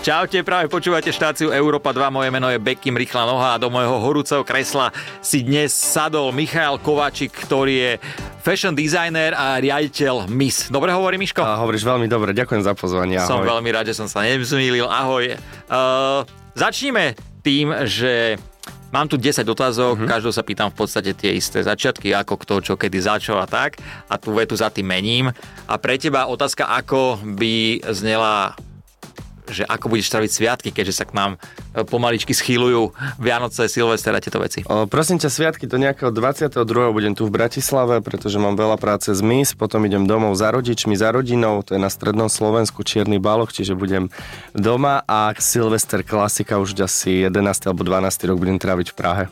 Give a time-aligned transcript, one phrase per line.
[0.00, 4.00] Čaute, práve počúvate štáciu Európa 2, moje meno je Bekim Rýchla noha a do môjho
[4.00, 4.88] horúceho kresla
[5.20, 7.92] si dnes sadol Michal Kovačik, ktorý je
[8.40, 10.72] fashion designer a riaditeľ MIS.
[10.72, 11.44] Dobre hovorí, Miško?
[11.44, 13.20] A hovoríš veľmi dobre, ďakujem za pozvanie.
[13.20, 13.28] Ahoj.
[13.28, 14.88] Som veľmi rád, že som sa nezmýlil.
[14.88, 15.36] Ahoj.
[15.68, 16.24] Uh,
[16.56, 17.12] začníme
[17.44, 18.40] tým, že
[18.90, 20.10] Mám tu 10 otázok, uh-huh.
[20.10, 23.78] každou sa pýtam v podstate tie isté začiatky, ako kto, čo, kedy začal a tak.
[24.10, 25.30] A tú vetu za tým mením.
[25.70, 28.58] A pre teba otázka, ako by znela
[29.50, 31.30] že ako budeš traviť sviatky, keďže sa k nám
[31.74, 34.62] e, pomaličky schýlujú Vianoce, Silvester a tieto veci.
[34.64, 36.62] O, prosím ťa, sviatky do nejakého 22.
[36.94, 40.94] budem tu v Bratislave, pretože mám veľa práce z MIS, potom idem domov za rodičmi,
[40.94, 44.08] za rodinou, to je na strednom Slovensku, Čierny baloch, čiže budem
[44.56, 47.70] doma a Silvester klasika už asi 11.
[47.70, 48.30] alebo 12.
[48.30, 49.24] rok budem tráviť v Prahe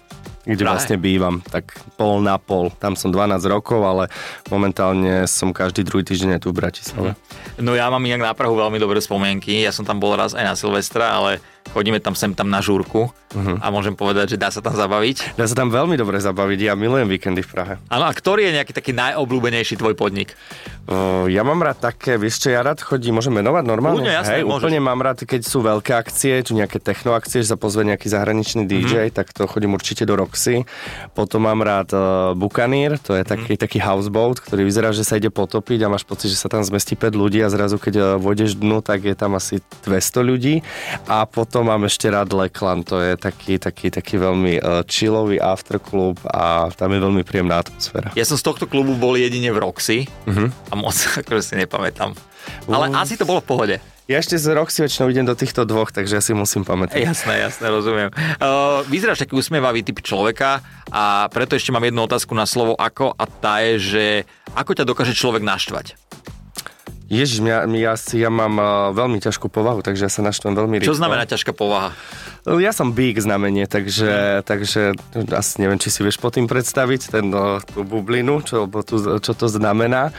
[0.49, 0.73] kde Prahe.
[0.73, 2.73] vlastne bývam, tak pol na pol.
[2.81, 4.09] Tam som 12 rokov, ale
[4.49, 7.13] momentálne som každý druhý týždeň tu v Bratislave.
[7.61, 9.61] No ja mám inak na Prahu veľmi dobré spomienky.
[9.61, 13.11] Ja som tam bol raz aj na Silvestra, ale chodíme tam sem tam na žúrku
[13.11, 13.57] uh-huh.
[13.61, 15.37] a môžem povedať, že dá sa tam zabaviť.
[15.37, 17.75] Dá sa tam veľmi dobre zabaviť, ja milujem víkendy v Prahe.
[17.93, 20.33] Áno, a ktorý je nejaký taký najobľúbenejší tvoj podnik?
[20.89, 24.01] Uh, ja mám rád také, vieš čo, ja rád chodím, môžem menovať normálne?
[24.01, 27.59] Úplne, jasné, Hej, úplne mám rád, keď sú veľké akcie, či nejaké technoakcie, že sa
[27.61, 29.17] pozve nejaký zahraničný DJ, uh-huh.
[29.17, 30.65] tak to chodím určite do Roxy.
[31.13, 33.65] Potom mám rád uh, Buccaneer, to je taký, uh-huh.
[33.69, 36.97] taký houseboat, ktorý vyzerá, že sa ide potopiť a máš pocit, že sa tam zmestí
[36.97, 40.65] 5 ľudí a zrazu keď uh, vôjdeš dnu, tak je tam asi 200 ľudí.
[41.05, 46.19] A potom mám ešte rád Leklan, to je taký, taký, taký veľmi uh, chillový afterklub
[46.27, 48.11] a tam je veľmi príjemná atmosféra.
[48.19, 50.49] Ja som z tohto klubu bol jedine v Roxy uh-huh.
[50.71, 52.13] a moc akože si nepamätám.
[52.69, 53.03] Ale uh.
[53.03, 53.77] asi to bolo v pohode.
[54.09, 56.97] Ja ešte z si väčšinou idem do týchto dvoch, takže ja si musím pamätať.
[56.97, 58.09] Jasné, jasné, rozumiem.
[58.41, 63.13] Uh, vyzeráš taký usmievavý typ človeka a preto ešte mám jednu otázku na slovo ako
[63.13, 64.05] a tá je, že
[64.57, 65.93] ako ťa dokáže človek naštvať?
[67.09, 70.93] Ježiš, ja, ja, ja mám uh, veľmi ťažkú povahu, takže ja sa naštvem veľmi rýchlo.
[70.93, 71.97] Čo znamená ťažká povaha?
[72.45, 74.93] Ja som bík znamenie, takže, takže
[75.33, 79.33] asi neviem, či si vieš po tým predstaviť ten, uh, tú bublinu, čo, tú, čo
[79.33, 80.13] to znamená.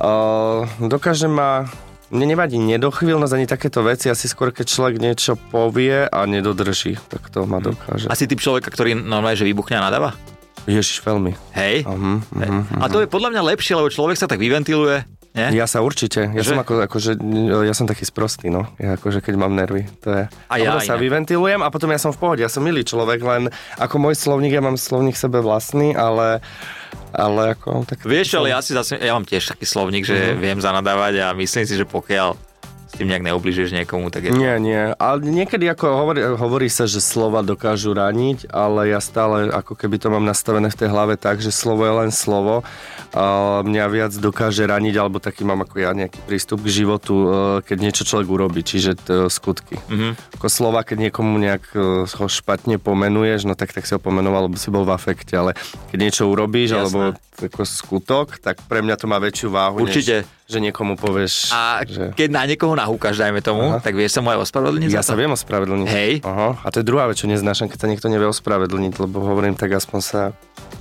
[0.00, 1.68] Uh, dokáže ma
[2.12, 7.28] mne nevadí nedochvíľnosť ani takéto veci, asi skôr keď človek niečo povie a nedodrží, tak
[7.28, 7.76] to ma mhm.
[7.76, 8.06] dokáže.
[8.08, 10.16] Asi typ človeka, ktorý normálne, že vybuchne a nadáva?
[10.64, 11.34] Ježiš, veľmi.
[11.58, 11.82] Hej?
[11.82, 15.56] Uh-huh, uh-huh, A to je podľa mňa lepšie, lebo človek sa tak vyventiluje nie?
[15.56, 16.28] Ja sa určite.
[16.28, 16.52] Ja že?
[16.52, 17.16] som ako, akože,
[17.64, 18.68] ja som taký sprostý, no.
[18.76, 20.24] Ja akože keď mám nervy, to je.
[20.52, 22.40] A ja sa vyventilujem a potom ja som v pohode.
[22.44, 23.48] Ja som milý človek, len
[23.80, 26.44] ako môj slovník, ja mám slovník sebe vlastný, ale
[27.12, 27.84] ale ako...
[27.84, 28.08] Tak...
[28.08, 30.40] Vieš, ale ja si zase, ja mám tiež taký slovník, že uh-huh.
[30.40, 32.51] viem zanadávať a myslím si, že pokiaľ
[32.92, 34.36] s tým nejak neubližuješ niekomu, tak je to...
[34.36, 34.92] Nie, nie.
[35.00, 39.96] Ale niekedy ako hovorí, hovorí sa, že slova dokážu raniť, ale ja stále ako keby
[39.96, 42.60] to mám nastavené v tej hlave tak, že slovo je len slovo.
[43.16, 47.26] A mňa viac dokáže raniť, alebo taký mám ako ja nejaký prístup k životu, e,
[47.64, 49.80] keď niečo človek urobí, čiže to skutky.
[49.88, 50.36] Mm-hmm.
[50.36, 54.52] Ako slova, keď niekomu nejak e, ho špatne pomenuješ, no tak tak si ho pomenoval,
[54.52, 55.56] lebo si bol v afekte, ale
[55.88, 56.80] keď niečo urobíš, Jasné.
[56.80, 57.00] alebo
[57.40, 60.28] ako skutok, tak pre mňa to má väčšiu váhu, Určite.
[60.28, 61.48] Než, že niekomu povieš.
[61.56, 62.12] A že...
[62.12, 63.80] keď na niekoho nahúkaš, dajme tomu, Aha.
[63.80, 64.92] tak vieš sa mu aj ospravedlniť?
[64.92, 65.88] Ja sa viem ospravedlniť.
[65.88, 66.12] Hej.
[66.28, 66.60] Aha.
[66.60, 69.72] A to je druhá vec, čo neznášam, keď sa niekto nevie ospravedlniť, lebo hovorím, tak
[69.72, 70.20] aspoň sa...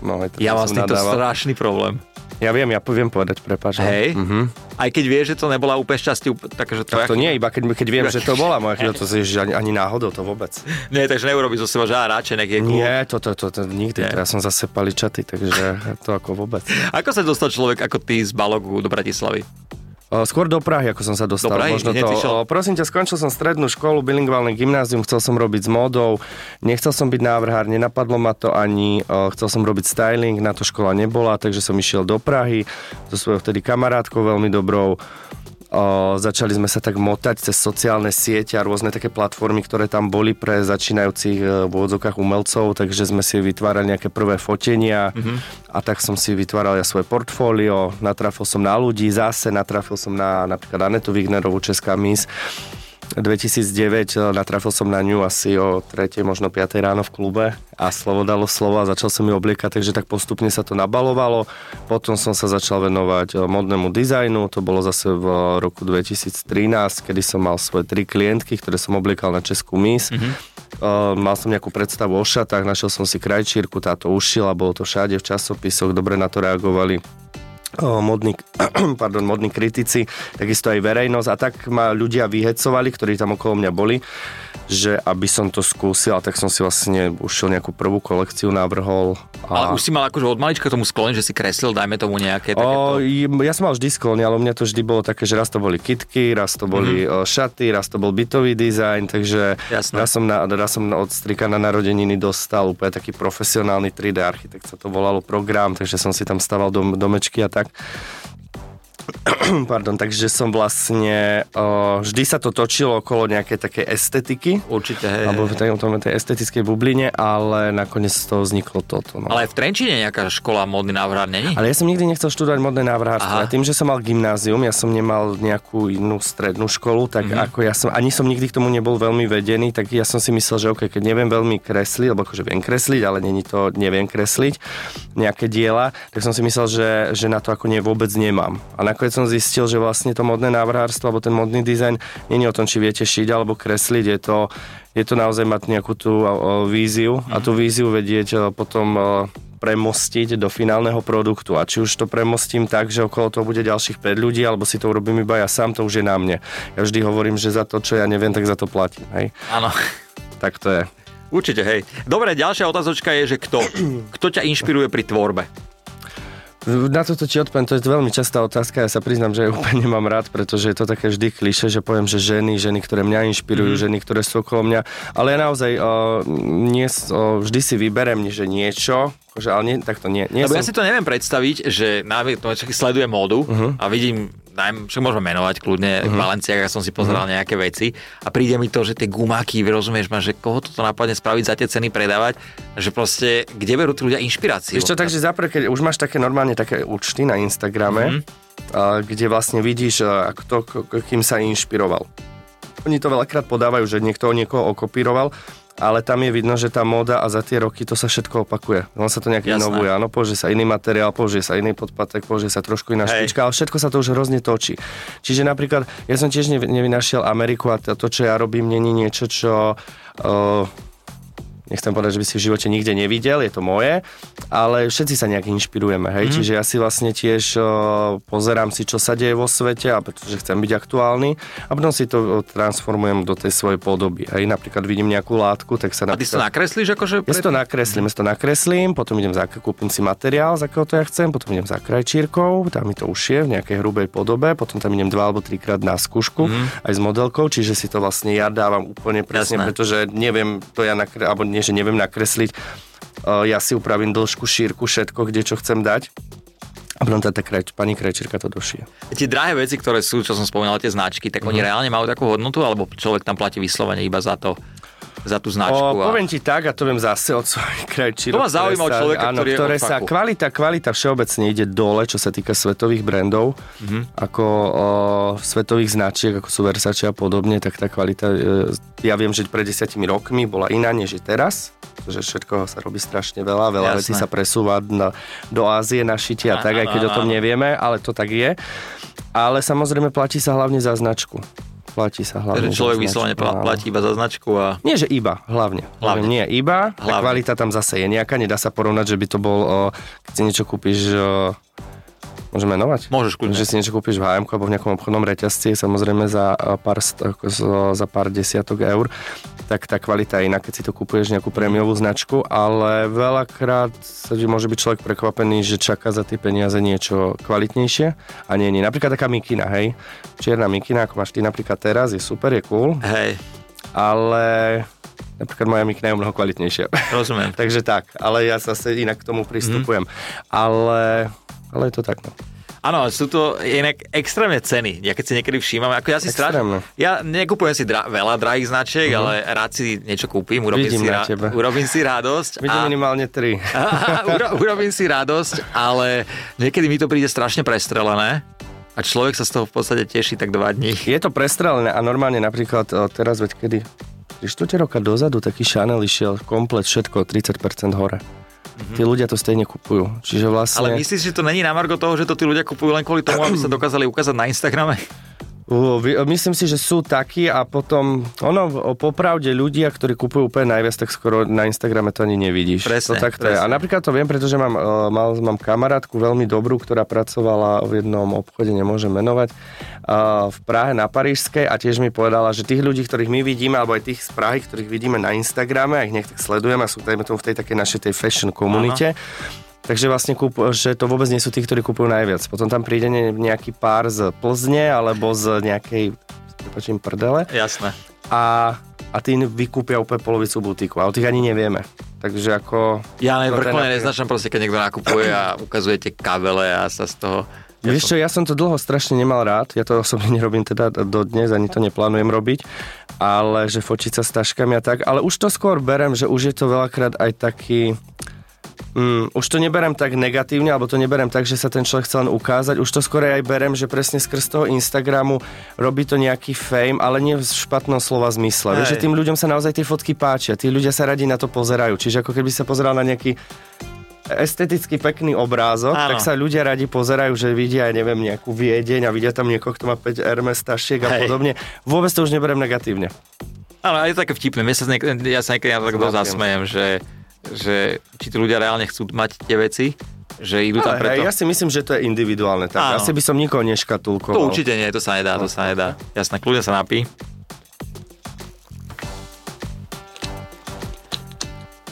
[0.04, 2.04] No, ja mám s týmto strašný problém.
[2.42, 3.86] Ja viem, ja poviem povedať, prepáč.
[3.86, 4.50] Hej, uh-huh.
[4.82, 6.98] aj keď vieš, že to nebola úplne šťastie, takže to...
[6.98, 9.54] Tak to nie, iba keď, keď viem, že to bola moja chyba, to že ani,
[9.54, 10.50] ani náhodou to vôbec.
[10.94, 12.82] Nie, takže neurobi zo seba, nech je cool.
[12.82, 16.66] Nie, to, to, to, to nikdy, ja som zase paličatý, takže to ako vôbec.
[16.90, 19.46] Ako sa dostal človek ako ty z Balogu do Bratislavy?
[20.12, 21.56] Skôr do Prahy, ako som sa dostal.
[21.56, 25.66] Do Prahy, Možno to, prosím ťa, skončil som strednú školu, bilingválne gymnázium, chcel som robiť
[25.66, 26.20] s módou,
[26.60, 30.92] nechcel som byť návrhár, nenapadlo ma to ani, chcel som robiť styling, na to škola
[30.92, 32.68] nebola, takže som išiel do Prahy
[33.08, 35.00] so svojou vtedy kamarátkou veľmi dobrou
[35.72, 40.12] O, začali sme sa tak motať cez sociálne siete a rôzne také platformy, ktoré tam
[40.12, 45.72] boli pre začínajúcich e, v úvodzokách umelcov, takže sme si vytvárali nejaké prvé fotenia mm-hmm.
[45.72, 50.12] a tak som si vytváral ja svoje portfólio, natrafil som na ľudí, zase natrafil som
[50.12, 52.28] na napríklad Anetu Wignerovú, Česká mis
[53.18, 56.24] 2009 eh, natrafil som na ňu asi o 3.
[56.24, 56.80] možno 5.
[56.80, 60.48] ráno v klube a slovo dalo slovo a začal som ju obliekať, takže tak postupne
[60.48, 61.50] sa to nabalovalo.
[61.92, 65.26] Potom som sa začal venovať eh, modnému dizajnu, to bolo zase v
[65.60, 66.48] roku 2013,
[67.04, 70.08] kedy som mal svoje tri klientky, ktoré som obliekal na Českú mis.
[70.12, 70.34] Mm-hmm.
[70.80, 74.88] Uh, mal som nejakú predstavu o šatách, našiel som si krajčírku, táto ušila, bolo to
[74.88, 77.21] všade v časopisoch, dobre na to reagovali
[77.82, 78.38] modní,
[79.02, 80.06] pardon, modní kritici,
[80.38, 81.28] takisto aj verejnosť.
[81.30, 83.98] A tak ma ľudia vyhecovali, ktorí tam okolo mňa boli,
[84.72, 89.20] že aby som to skúsil, tak som si vlastne ušiel nejakú prvú kolekciu, navrhol.
[89.44, 89.52] A...
[89.52, 92.56] Ale už si mal akože od malička tomu sklon, že si kreslil, dajme tomu nejaké
[92.56, 92.98] takéto...
[92.98, 95.52] O, ja som mal vždy sklon, ale u mňa to vždy bolo také, že raz
[95.52, 97.28] to boli kitky, raz to boli mm-hmm.
[97.28, 99.96] šaty, raz to bol bytový dizajn, takže Jasné.
[100.00, 104.72] raz som, na, raz som od strika na narodeniny dostal úplne taký profesionálny 3D architekt,
[104.72, 107.68] sa to volalo program, takže som si tam staval dom, domečky a tak.
[109.72, 114.52] Pardon, takže som vlastne, uh, vždy sa to točilo okolo nejakej takej estetiky.
[114.68, 115.26] Určite, hej.
[115.30, 119.22] Alebo v tej, tej estetickej bubline, ale nakoniec z toho vzniklo toto.
[119.22, 119.30] No.
[119.30, 121.54] Ale aj v Trenčine nejaká škola modný návrhár není?
[121.54, 123.44] Ale ja som nikdy nechcel študovať modné návrhárstvo.
[123.44, 127.46] Ja tým, že som mal gymnázium, ja som nemal nejakú inú strednú školu, tak mm-hmm.
[127.50, 130.34] ako ja som, ani som nikdy k tomu nebol veľmi vedený, tak ja som si
[130.34, 134.06] myslel, že OK, keď neviem veľmi kresliť, lebo akože viem kresliť, ale není to, neviem
[134.06, 134.58] kresliť
[135.16, 138.58] nejaké diela, tak som si myslel, že, že na to ako nie vôbec nemám.
[138.80, 141.96] A nakoniec som zistil, že vlastne to modné návrhárstvo alebo ten modný dizajn
[142.30, 144.38] nie je o tom, či viete šiť alebo kresliť, je to,
[144.94, 146.28] je to naozaj mať nejakú tú
[146.68, 149.00] víziu a tú víziu vedieť potom
[149.62, 151.54] premostiť do finálneho produktu.
[151.54, 154.82] A či už to premostím tak, že okolo toho bude ďalších 5 ľudí, alebo si
[154.82, 156.42] to urobím iba ja sám, to už je na mne.
[156.74, 159.06] Ja vždy hovorím, že za to, čo ja neviem, tak za to platím.
[159.14, 159.30] Hej?
[159.54, 159.70] Áno.
[160.42, 160.82] Tak to je.
[161.30, 161.86] Určite, hej.
[162.10, 163.62] Dobre, ďalšia otázočka je, že kto?
[164.18, 165.46] Kto ťa inšpiruje pri tvorbe?
[166.70, 169.82] Na toto ti odpoviem, to je veľmi častá otázka, ja sa priznám, že ju úplne
[169.82, 173.34] nemám rád, pretože je to také vždy kliše, že poviem, že ženy, ženy, ktoré mňa
[173.34, 173.82] inšpirujú, mm.
[173.82, 174.86] ženy, ktoré sú okolo mňa,
[175.18, 176.22] ale ja naozaj uh,
[176.70, 180.30] nie, uh, vždy si vyberem, že niečo, akože, ale nie, tak to nie.
[180.30, 180.62] nie Lebo som...
[180.62, 183.82] ja si to neviem predstaviť, že na, to, sledujem módu uh-huh.
[183.82, 186.12] a vidím dajme, však môžeme menovať kľudne, uh-huh.
[186.12, 187.40] v ja som si pozeral uh-huh.
[187.40, 191.16] nejaké veci a príde mi to, že tie gumáky, rozumieš ma, že koho toto napadne
[191.16, 192.36] spraviť za tie ceny predávať,
[192.76, 194.76] že proste, kde berú tí ľudia inšpiráciu?
[194.76, 198.22] Vieš čo, takže zapre, keď už máš také normálne také účty na Instagrame,
[198.76, 200.04] a, kde vlastne vidíš,
[200.36, 202.06] kto, kým sa inšpiroval.
[202.82, 205.30] Oni to veľakrát podávajú, že niekto niekoho okopíroval
[205.82, 208.86] ale tam je vidno, že tá móda a za tie roky to sa všetko opakuje.
[208.94, 212.54] On sa to nejak inovuje, áno, použije sa iný materiál, použije sa iný podpatek, použije
[212.54, 214.78] sa trošku iná špička, ale všetko sa to už hrozne točí.
[215.26, 219.74] Čiže napríklad, ja som tiež nevynašiel Ameriku a to, čo ja robím, není niečo, čo...
[220.22, 220.70] Uh,
[221.72, 224.04] nechcem povedať, že by si v živote nikde nevidel, je to moje,
[224.52, 226.34] ale všetci sa nejak inšpirujeme, hej, mm.
[226.36, 227.56] čiže ja si vlastne tiež
[228.28, 232.04] pozerám si, čo sa deje vo svete, a pretože chcem byť aktuálny a potom si
[232.06, 236.04] to transformujem do tej svojej podoby, hej, napríklad vidím nejakú látku, tak sa...
[236.12, 237.24] A ty si to nakreslíš akože?
[237.24, 240.68] Ja si to nakreslím, ja si to nakreslím, potom idem za, kúpim si materiál, za
[240.68, 244.12] akého to ja chcem, potom idem za krajčírkou, tam mi to ušie v nejakej hrubej
[244.12, 246.88] podobe, potom tam idem dva alebo trikrát na skúšku, mm.
[246.88, 249.68] aj s modelkou, čiže si to vlastne ja dávam úplne presne, Jasné.
[249.72, 252.50] pretože neviem to ja nakre, alebo nie, že neviem nakresliť.
[253.46, 256.10] Ja si upravím dĺžku, šírku, všetko, kde čo chcem dať.
[256.98, 258.86] A potom tá, kraj, pani krajčírka to došie.
[259.14, 261.50] Tie drahé veci, ktoré sú, čo som spomínal, tie značky, tak mm.
[261.54, 261.66] oni mhm.
[261.70, 264.58] reálne majú takú hodnotu, alebo človek tam platí vyslovene iba za to,
[265.22, 265.78] za tú značku.
[265.78, 266.10] O, a...
[266.10, 268.36] Poviem ti tak, a to viem zase od svojich krajčírok.
[268.38, 272.18] To ma zaujíma od človeka, áno, ktorý ktoré sa, kvalita, kvalita všeobecne ide dole, čo
[272.18, 274.18] sa týka svetových brandov, mm-hmm.
[274.18, 274.88] ako o,
[275.38, 278.74] svetových značiek, ako sú Versace a podobne, tak tá kvalita, e,
[279.06, 282.98] ja viem, že pred desiatimi rokmi bola iná, než je teraz, pretože všetko sa robí
[282.98, 284.00] strašne veľa, veľa Jasné.
[284.02, 285.14] vecí sa presúva na,
[285.54, 288.58] do Ázie na šitie a tak, aj keď o tom nevieme, ale to tak je.
[289.32, 291.40] Ale samozrejme platí sa hlavne za značku.
[291.92, 292.72] Platí sa hlavne.
[292.72, 294.80] Takže človek vyslovene platí iba za značku a...
[294.88, 295.84] Nie, že iba, hlavne.
[296.00, 296.26] hlavne.
[296.28, 296.96] Nie, iba.
[296.96, 297.22] Hlavne.
[297.24, 299.60] kvalita tam zase je nejaká, nedá sa porovnať, že by to bol,
[300.24, 301.00] keď si niečo kúpiš
[302.52, 303.08] Môžem menovať?
[303.08, 303.56] Môžeš kľudne.
[303.56, 306.52] Že si niečo kúpiš v hm alebo v nejakom obchodnom reťazci, samozrejme za
[306.84, 307.00] pár,
[307.96, 309.08] za pár desiatok eur,
[309.72, 314.36] tak tá kvalita je iná, keď si to kúpuješ nejakú prémiovú značku, ale veľakrát sa
[314.36, 318.84] môže byť človek prekvapený, že čaká za tie peniaze niečo kvalitnejšie a nie, nie.
[318.84, 319.96] Napríklad taká mikina, hej.
[320.44, 323.00] Čierna mikina, ako máš ty napríklad teraz, je super, je cool.
[323.00, 323.40] Hej.
[323.96, 324.84] Ale
[325.40, 326.92] napríklad moja mikina je mnoho kvalitnejšia.
[327.16, 327.56] Rozumiem.
[327.60, 330.04] Takže tak, ale ja zase inak k tomu pristupujem.
[330.04, 330.12] Mm.
[330.52, 331.02] Ale
[331.72, 332.20] ale je to tak.
[332.24, 332.32] No.
[332.82, 335.06] Áno, sú to inak extrémne ceny.
[335.06, 336.82] Ja keď si niekedy všímam, ako ja si strašne...
[336.98, 339.22] Ja nekupujem si dra- veľa drahých značiek, uh-huh.
[339.22, 342.58] ale rád si niečo kúpim, urobím, si, ra- urobím si radosť.
[342.58, 342.90] Vidím a...
[342.90, 343.62] minimálne tri.
[344.34, 346.26] uro- urobím si radosť, ale
[346.58, 348.42] niekedy mi to príde strašne prestrelené.
[348.98, 350.98] A človek sa z toho v podstate teší tak dva dní.
[351.06, 353.78] Je to prestrelené a normálne napríklad teraz, veď kedy
[354.42, 358.41] 4 roka dozadu taký Chanel išiel komplet všetko 30% hore.
[358.72, 358.96] Mm-hmm.
[358.98, 360.08] Tí ľudia to stejne kupujú.
[360.24, 360.80] Čiže vlastne...
[360.82, 363.22] Ale myslíš, že to není na margo toho, že to tí ľudia kupujú len kvôli
[363.22, 364.96] tomu, aby sa dokázali ukázať na Instagrame?
[366.28, 371.10] Myslím si, že sú takí a potom, ono, popravde ľudia, ktorí kupujú úplne najviac, tak
[371.16, 372.84] skoro na Instagrame to ani nevidíš.
[372.84, 373.56] Presne, to tak to je.
[373.56, 378.04] A napríklad to viem, pretože mám, uh, mal, mám kamarátku veľmi dobrú, ktorá pracovala v
[378.04, 382.84] jednom obchode, nemôžem menovať, uh, v Prahe na Parížskej a tiež mi povedala, že tých
[382.84, 386.12] ľudí, ktorých my vidíme, alebo aj tých z Prahy, ktorých vidíme na Instagrame, a ich
[386.12, 389.16] nech tak sledujem a sú dajme tomu v tej takej našej tej fashion komunite,
[389.82, 392.46] Takže vlastne kúp, že to vôbec nie sú tí, ktorí kúpujú najviac.
[392.48, 396.14] Potom tam príde ne- nejaký pár z Plzne alebo z nejakej
[396.62, 397.90] prepačím, prdele Jasné.
[398.30, 398.78] a,
[399.10, 401.82] a tí vykúpia úplne polovicu butíku a o tých ani nevieme.
[402.22, 403.02] Takže ako...
[403.18, 407.18] Ja je vrcholne napríklad- neznačam proste, keď niekto nakupuje a ukazujete kabele a sa z
[407.18, 407.40] toho...
[407.82, 411.50] Vieš čo, ja som to dlho strašne nemal rád, ja to osobne nerobím teda dodnes,
[411.50, 412.62] ani to neplánujem robiť,
[413.18, 416.54] ale že fočiť sa s taškami a tak, ale už to skôr berem, že už
[416.54, 417.98] je to veľakrát aj taký...
[418.92, 422.28] Mm, už to neberem tak negatívne, alebo to neberem tak, že sa ten človek chce
[422.28, 422.76] len ukázať.
[422.76, 425.40] Už to skôr aj berem, že presne skrz toho Instagramu
[425.80, 428.76] robí to nejaký fame, ale nie v špatnom slova zmysle.
[428.76, 430.60] Vieš, že tým ľuďom sa naozaj tie fotky páčia.
[430.60, 431.96] Tí ľudia sa radi na to pozerajú.
[431.96, 433.40] Čiže ako keby sa pozeral na nejaký
[434.32, 436.16] esteticky pekný obrázok, Áno.
[436.16, 439.76] tak sa ľudia radi pozerajú, že vidia, ja neviem, nejakú Viedeň a vidia tam niekoho,
[439.76, 441.28] kto má 5 Hermes tašiek a Hej.
[441.28, 441.52] podobne.
[441.84, 443.12] Vôbec to už neberem negatívne.
[443.82, 444.62] Ale je to také vtipné.
[444.62, 447.02] Mne sa niek- ja sa niekedy tak zasmejem, že,
[447.50, 449.86] že či tí ľudia reálne chcú mať tie veci,
[450.42, 451.22] že idú tam preto.
[451.22, 452.66] hej, ja si myslím, že to je individuálne.
[452.66, 452.82] Tak.
[452.82, 452.98] Áno.
[452.98, 454.34] Asi by som nikoho neškatulkoval.
[454.34, 455.94] To určite nie, to sa nedá, to sa nedá.
[456.18, 457.06] Jasné, kľudne sa napí.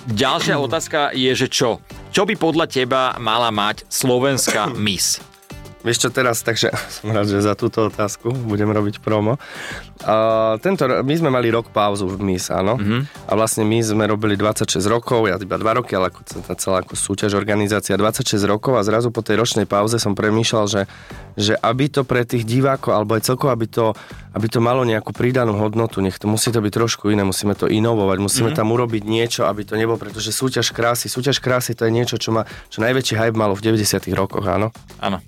[0.10, 1.77] Ďalšia otázka je, že čo?
[2.10, 5.22] Čo by podľa teba mala mať slovenská Miss?
[5.79, 9.39] Vieš čo teraz, takže som rád, že za túto otázku budem robiť promo.
[10.00, 12.79] Uh, tento, my sme mali rok pauzu v MIS, áno.
[12.79, 13.27] Mm-hmm.
[13.27, 16.83] A vlastne my sme robili 26 rokov, ja iba 2 roky, ale ako tá celá
[16.83, 20.81] ako súťaž, organizácia 26 rokov a zrazu po tej ročnej pauze som premýšľal, že,
[21.36, 23.91] že aby to pre tých divákov, alebo aj celkovo, aby to,
[24.36, 27.67] aby to malo nejakú pridanú hodnotu, nech to musí to byť trošku iné, musíme to
[27.67, 28.59] inovovať, musíme mm-hmm.
[28.59, 32.31] tam urobiť niečo, aby to nebolo, pretože súťaž krásy, súťaž krásy to je niečo, čo
[32.31, 35.19] má, čo najväčší hype malo v 90 rokoch, áno Áno.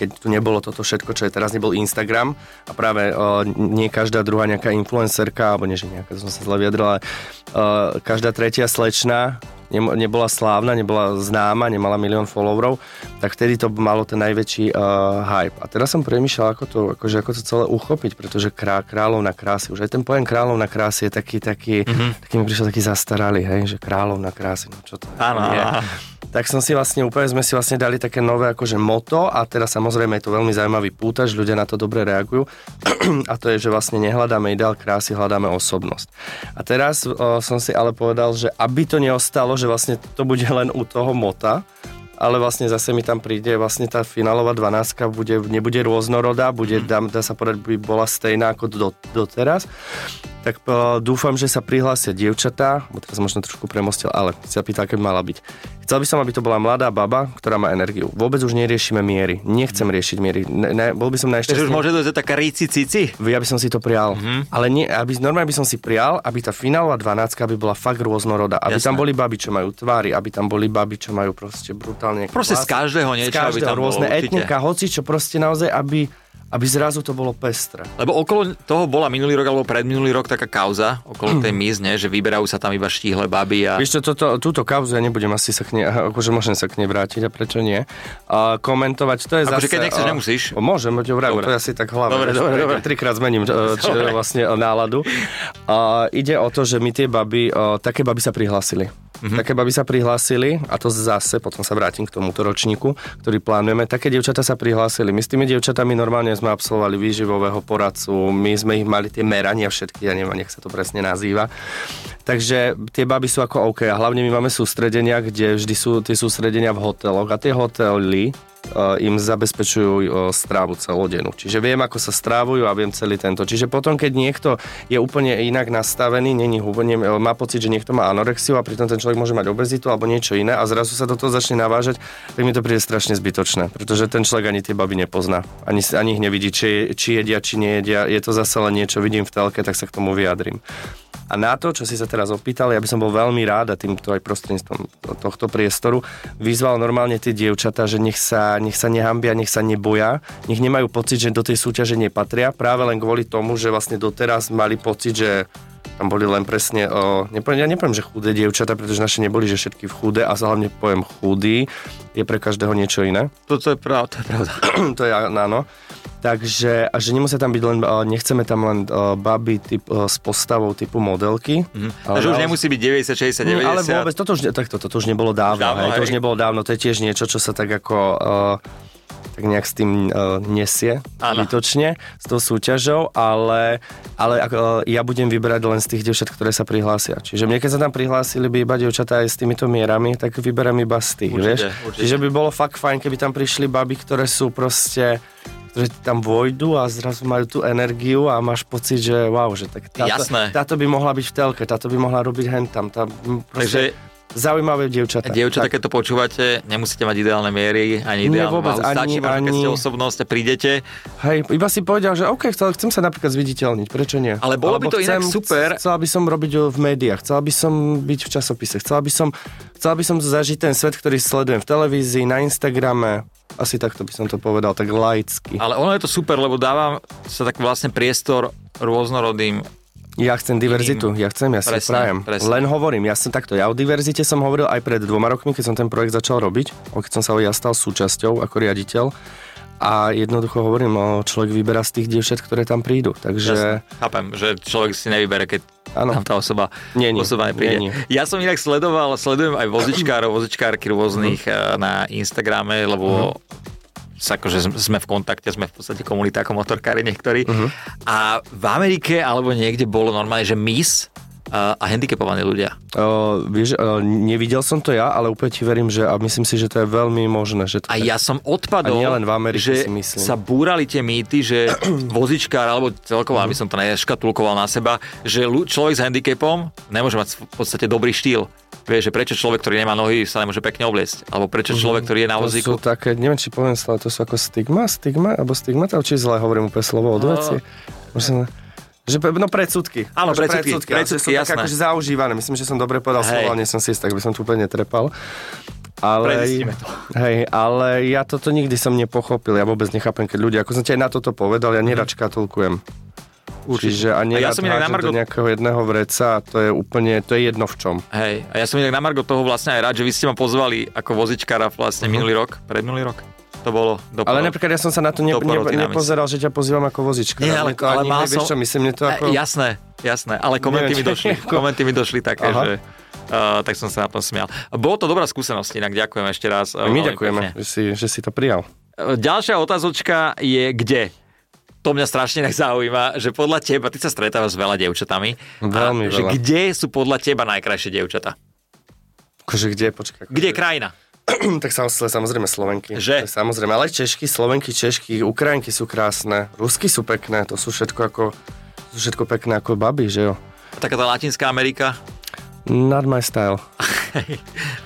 [0.00, 2.32] Keď tu nebolo toto všetko, čo je teraz, nebol Instagram
[2.64, 6.56] a práve uh, nie každá druhá nejaká influencerka, alebo nie, že nejaká, som sa zle
[6.56, 7.04] vyjadrila,
[7.52, 9.36] uh, každá tretia slečna
[9.70, 12.82] nebola slávna, nebola známa, nemala milión followerov,
[13.22, 15.56] tak vtedy to malo ten najväčší uh, hype.
[15.62, 19.70] A teraz som premýšľal, ako to, akože, ako to celé uchopiť, pretože krá, kráľovna krásy,
[19.70, 22.10] už aj ten pojem kráľovna krásy je taký, taký, mm-hmm.
[22.26, 25.62] taký mi prišiel taký zastaralý, hej, že kráľovna krásy, no čo to Áno, je
[26.30, 29.74] tak som si vlastne úplne, sme si vlastne dali také nové akože moto a teraz
[29.74, 32.46] samozrejme je to veľmi zaujímavý pútač, ľudia na to dobre reagujú
[33.30, 36.06] a to je, že vlastne nehľadáme ideál krásy, hľadáme osobnosť.
[36.54, 40.48] A teraz o, som si ale povedal, že aby to neostalo, že vlastne to bude
[40.48, 41.60] len u toho mota,
[42.20, 47.00] ale vlastne zase mi tam príde vlastne tá finálová 12 bude, nebude rôznorodá, bude, dá,
[47.00, 49.64] dá sa povedať, by bola stejná ako do, doteraz.
[50.44, 54.84] Tak uh, dúfam, že sa prihlásia dievčatá, bo teraz možno trošku premostil, ale sa pýtal,
[54.84, 55.40] by mala byť.
[55.90, 58.14] Chcel by som, aby to bola mladá baba, ktorá má energiu.
[58.14, 59.42] Vôbec už neriešime miery.
[59.42, 60.46] Nechcem riešiť miery.
[60.46, 63.10] Ne, ne, bol by som Takže už môže dojsť taká ríci cici?
[63.18, 64.14] Ja by som si to prijal.
[64.14, 64.54] Mm-hmm.
[64.54, 67.98] Ale nie, aby, normálne by som si prijal, aby tá finálová 12 by bola fakt
[68.06, 68.62] rôznorodá.
[68.62, 68.86] Aby Jasné.
[68.86, 72.54] tam boli baby, čo majú tvári, aby tam boli baby, čo majú proste brutálne Proste
[72.54, 72.70] z vlasy.
[72.70, 74.26] každého niečo, z každého, aby tam bolo, rôzne určite.
[74.30, 76.06] etnika, hoci čo proste naozaj, aby,
[76.50, 77.86] aby zrazu to bolo pestré.
[77.94, 81.94] Lebo okolo toho bola minulý rok alebo predminulý rok taká kauza, okolo tej Miss, ne,
[81.94, 83.78] že vyberajú sa tam iba štíhle baby a...
[83.78, 86.82] Vieš čo, toto, túto kauzu ja nebudem asi sa k nej, akože môžem sa k
[86.82, 87.86] nej vrátiť a prečo nie.
[88.26, 89.70] A komentovať, to je Akože zase...
[89.70, 90.42] keď nechceš, a- nemusíš.
[90.52, 92.18] O, môžem, to to je asi tak hlava.
[92.18, 92.76] Dobre, dobre, dobre.
[92.82, 95.06] Trikrát zmením čo, vlastne náladu.
[95.70, 98.90] A ide o to, že my tie baby, o, také baby sa prihlásili.
[99.20, 99.30] Mhm.
[99.30, 99.38] Mm-hmm.
[99.44, 103.84] Také baby sa prihlásili a to zase, potom sa vrátim k tomuto ročníku, ktorý plánujeme.
[103.84, 105.12] Také dievčatá sa prihlásili.
[105.12, 109.68] My s tými dievčatami normálne sme absolvovali výživového poradcu, my sme ich mali tie merania
[109.68, 111.52] všetky, ja neviem, nech sa to presne nazýva.
[112.24, 116.16] Takže tie baby sú ako OK a hlavne my máme sústredenia, kde vždy sú tie
[116.16, 118.32] sústredenia v hoteloch a tie hotely
[119.02, 121.34] im zabezpečujú uh, strávu celodennú.
[121.34, 123.42] Čiže viem, ako sa strávujú a viem celý tento.
[123.42, 124.48] Čiže potom, keď niekto
[124.86, 129.00] je úplne inak nastavený, není hubne, má pocit, že niekto má anorexiu a pritom ten
[129.02, 131.98] človek môže mať obezitu alebo niečo iné a zrazu sa do toho začne navážať,
[132.36, 135.42] tak mi to príde strašne zbytočné, pretože ten človek ani tie baby nepozná.
[135.66, 138.06] Ani, ani ich nevidí, či, či jedia, či nejedia.
[138.06, 140.62] Je to zase len niečo, vidím v telke, tak sa k tomu vyjadrím.
[141.30, 143.78] A na to, čo si sa teraz opýtal, ja by som bol veľmi rád a
[143.78, 144.90] týmto aj prostredníctvom
[145.22, 146.02] tohto priestoru
[146.42, 150.90] vyzval normálne tie dievčatá, že nech sa, nech sa nehambia, nech sa neboja, nech nemajú
[150.90, 155.20] pocit, že do tej súťaže nepatria, práve len kvôli tomu, že vlastne doteraz mali pocit,
[155.20, 155.46] že
[156.00, 159.60] tam boli len presne, o, nepoviem, ja nepoviem, že chudé dievčatá, pretože naše neboli, že
[159.60, 161.68] všetky v chudé a hlavne poviem chudý,
[162.16, 164.52] je pre každého niečo iné Toto je pravda, to je pravda.
[164.98, 165.68] to je áno.
[166.20, 170.20] Takže, a že nemusia tam byť len, nechceme tam len uh, baby typ, uh, s
[170.20, 171.64] postavou typu modelky.
[171.72, 171.90] Mhm.
[172.04, 173.64] Takže už nemusí byť 90, 60, 90.
[173.64, 176.12] Mm, ale vôbec, toto už, tak, toto, toto už nebolo dávno, dávno, hej, to už
[176.12, 177.96] nebolo dávno, to je tiež niečo, čo sa tak ako...
[178.20, 178.88] Uh,
[179.40, 183.80] tak nejak s tým uh, nesie zbytočne, s tou súťažou, ale,
[184.20, 187.16] ale uh, ja budem vyberať len z tých dievčat, ktoré sa prihlásia.
[187.24, 190.76] Čiže mne, keď sa tam prihlásili by iba dievčatá aj s týmito mierami, tak vyberám
[190.84, 191.60] iba z tých, Určite, vieš.
[191.88, 192.00] určite.
[192.04, 195.24] Čiže by bolo fakt fajn, keby tam prišli baby, ktoré sú proste
[195.70, 199.86] ktoré tam vojdu a zrazu majú tú energiu a máš pocit, že wow, že tak
[199.88, 200.50] táto, Jasné.
[200.50, 202.90] táto by mohla byť v telke, táto by mohla robiť hentam.
[202.90, 205.26] Tá, proste Takže zaujímavé dievčatá.
[205.26, 205.72] Dievčatá, Tak.
[205.74, 208.74] keď to počúvate, nemusíte mať ideálne miery, ani Nie, ideálnu vôbec.
[208.78, 210.70] Stačí ani- možno, keď ste ani- osobnosť a prídete.
[211.20, 214.38] Hej, iba si povedal, že OK, chcel, chcem sa napríklad zviditeľniť, prečo nie?
[214.38, 215.74] Ale bolo by to inak super.
[215.76, 219.28] Chcela by som robiť v médiách, chcela by som byť v časopise, chcela by som,
[219.74, 223.26] chcela by som zažiť ten svet, ktorý sledujem v televízii, na Instagrame,
[223.58, 225.58] asi takto by som to povedal, tak laicky.
[225.58, 229.60] Ale ono je to super, lebo dáva sa tak vlastne priestor rôznorodým
[230.20, 232.18] Ja chcem diverzitu, ja chcem, ja si Presne, prajem.
[232.20, 232.48] presne.
[232.52, 235.64] Len hovorím, ja som takto, ja o diverzite som hovoril aj pred dvoma rokmi, keď
[235.64, 239.06] som ten projekt začal robiť, keď som sa ja stal súčasťou ako riaditeľ.
[239.80, 243.16] A jednoducho hovorím, o, človek vyberá z tých dievčat, ktoré tam prídu.
[243.16, 243.80] Takže Jasne.
[243.96, 245.64] Chápem, že človek si nevybere, keď
[245.96, 246.20] Áno.
[246.20, 247.24] tam tá osoba, Nie, nie.
[247.24, 247.80] osoba nepríde.
[247.80, 247.92] Nie, nie.
[248.12, 253.40] Ja som inak sledoval, sledujem aj vozičkárov, vozičkárky rôznych eh, na Instagrame, lebo
[254.20, 257.48] sa akože sme v kontakte, sme v podstate komunita ako motorkári niektorí.
[258.04, 261.08] A v Amerike alebo niekde bolo normálne, že Miss
[261.50, 262.78] eh, a handicapovaní ľudia.
[262.92, 263.06] O,
[263.44, 266.82] vieš, nevidel som to ja, ale úplne ti verím, že a myslím si, že to
[266.82, 267.62] je veľmi možné.
[267.64, 270.18] Že to A tak- ja som odpadol, A v Amerike že si myslím.
[270.20, 271.70] sa búrali tie mýty, že
[272.10, 277.28] vozičkár, alebo celkovo, aby som to neškatulkoval na seba, že človek s handicapom nemôže mať
[277.36, 278.50] v podstate dobrý štýl.
[278.82, 281.28] Vieš, že prečo človek, ktorý nemá nohy, sa nemôže pekne obliecť.
[281.28, 282.40] Alebo prečo človek, ktorý je na Mhm.
[282.40, 282.68] to vozíku...
[282.68, 286.36] sú také, neviem, či poviem slovo, to sú ako stigma, stigma, alebo stigmata, či zle
[286.36, 287.30] hovorím úplne slovo od No.
[287.32, 287.62] veci.
[289.02, 290.06] Že, no predsudky.
[290.12, 291.56] Áno, predsudky, že predsudky, sú také jasné.
[291.58, 292.32] akože zaužívané.
[292.32, 293.30] Myslím, že som dobre povedal Hej.
[293.42, 295.10] slovo, nie som si istý, tak by som tu úplne netrepal.
[296.00, 296.32] Ale,
[296.72, 296.86] to.
[297.14, 300.96] hej, ale ja toto nikdy som nepochopil, ja vôbec nechápem, keď ľudia, ako som ti
[300.96, 302.80] aj na toto povedal, ja nerad škatulkujem.
[303.68, 304.16] Čiže Mhm.
[304.16, 307.20] a A ja som inak na Margo- do nejakého jedného vreca a to je úplne,
[307.20, 307.96] to je jedno v čom.
[308.08, 310.32] Hej, a ja som inak na Margo toho vlastne aj rád, že vy ste ma
[310.32, 313.20] pozvali ako vozičkára vlastne minulý rok, predminulý rok.
[313.60, 314.24] To bolo do.
[314.24, 317.40] Ale napríklad ja som sa na to ne, ne, nepozeral, že ťa pozývam ako vozička.
[317.40, 319.28] Nie, ale- ale mal vieš som- čo, myslím, to ako...
[319.28, 319.68] E, jasné,
[320.00, 322.56] jasné, ale komenty mi Neviem, čo- došli, ako- komenty mi došli také, Aha.
[322.58, 322.72] že
[323.28, 324.48] uh, tak som sa na to smial.
[324.70, 326.72] Bolo to dobrá skúsenosť, inak ďakujem ešte raz.
[326.72, 328.64] uh, My ďakujeme, že si, že si to prijal.
[328.96, 331.12] Ďalšia otázočka je kde?
[331.80, 335.64] To mňa strašne tak zaujíma, že podľa teba, ty sa stretávaš s veľa dievčatami, a
[335.64, 336.30] Veľmi že veľa.
[336.30, 338.36] kde sú podľa teba najkrajšie dievčatá?
[339.42, 340.24] Akože kde, počkaj.
[340.26, 340.88] Kde je krajina?
[341.62, 342.96] tak sam- samozrejme Slovenky.
[342.96, 343.24] Že?
[343.24, 348.24] Samozrejme, ale Češky, Slovenky, Češky, Ukrajinky sú krásne, Rusky sú pekné, to sú všetko ako,
[348.90, 350.34] sú všetko pekné ako baby, že jo?
[350.76, 351.94] Taká tá Latinská Amerika?
[352.64, 353.58] Not my style.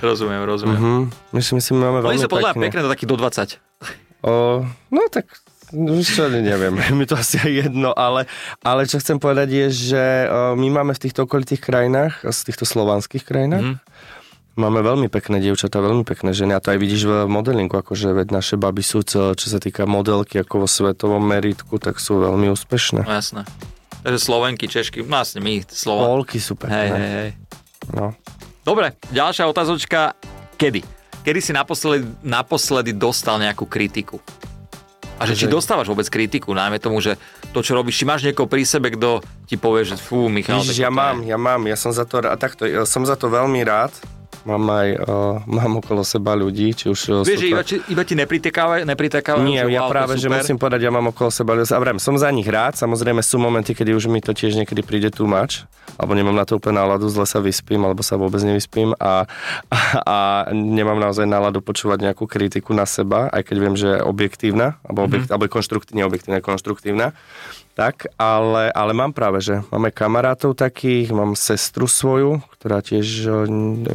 [0.00, 0.76] rozumiem, rozumiem.
[0.76, 1.00] Mhm.
[1.32, 2.64] Myslím, myslím, máme Oni veľmi sú podľa mňa pekné.
[2.64, 4.24] pekné do takých do 20.
[4.24, 4.32] O,
[4.88, 5.26] no tak
[5.74, 8.30] čo, neviem, mi to asi aj jedno, ale,
[8.62, 10.04] ale čo chcem povedať je, že
[10.54, 13.76] my máme v týchto okolitých krajinách, z týchto slovanských krajinách, Mhm.
[14.54, 18.28] Máme veľmi pekné dievčatá, veľmi pekné ženy a to aj vidíš v modelingu, akože veď
[18.30, 22.48] naše baby sú, čo, čo sa týka modelky ako vo svetovom meritku, tak sú veľmi
[22.48, 23.02] úspešné.
[23.02, 23.42] No jasné.
[24.00, 26.06] Takže Slovenky, Češky, vlastne my, Slovan.
[26.06, 26.76] Polky sú Hej, pekné.
[26.76, 27.30] hej, hej.
[27.90, 28.12] No.
[28.60, 30.12] Dobre, ďalšia otázočka.
[30.54, 30.80] Kedy?
[31.20, 34.20] Kedy si naposledy, naposledy dostal nejakú kritiku?
[35.14, 37.14] A že či dostávaš vôbec kritiku, najmä tomu, že
[37.54, 40.74] to, čo robíš, či máš niekoho pri sebe, kto ti povie, že fú, Michal, Ježiš,
[40.76, 43.14] ja toto je- mám, ja mám, ja som za to, a takto, ja som za
[43.14, 43.94] to veľmi rád.
[44.44, 48.04] Mám aj, uh, mám okolo seba ľudí, či už uh, Vieš, že iba, či, iba
[48.04, 51.72] ti nepritekávajú, nepritekávajú Nie, ja wow, práve, že musím povedať, ja mám okolo seba ľudí.
[51.72, 54.84] A vrem, som za nich rád, samozrejme sú momenty, kedy už mi to tiež niekedy
[54.84, 55.64] príde too much,
[55.96, 59.24] alebo nemám na to úplne náladu, zle sa vyspím, alebo sa vôbec nevyspím a,
[59.72, 59.80] a,
[60.14, 60.16] a
[60.52, 65.08] nemám naozaj náladu počúvať nejakú kritiku na seba, aj keď viem, že je objektívna, alebo,
[65.08, 65.32] objekt, mm-hmm.
[65.32, 67.16] alebo je konštruktívna, konštruktívna.
[67.74, 73.34] Tak, ale, ale mám práve, že máme kamarátov takých, mám sestru svoju, ktorá tiež, o,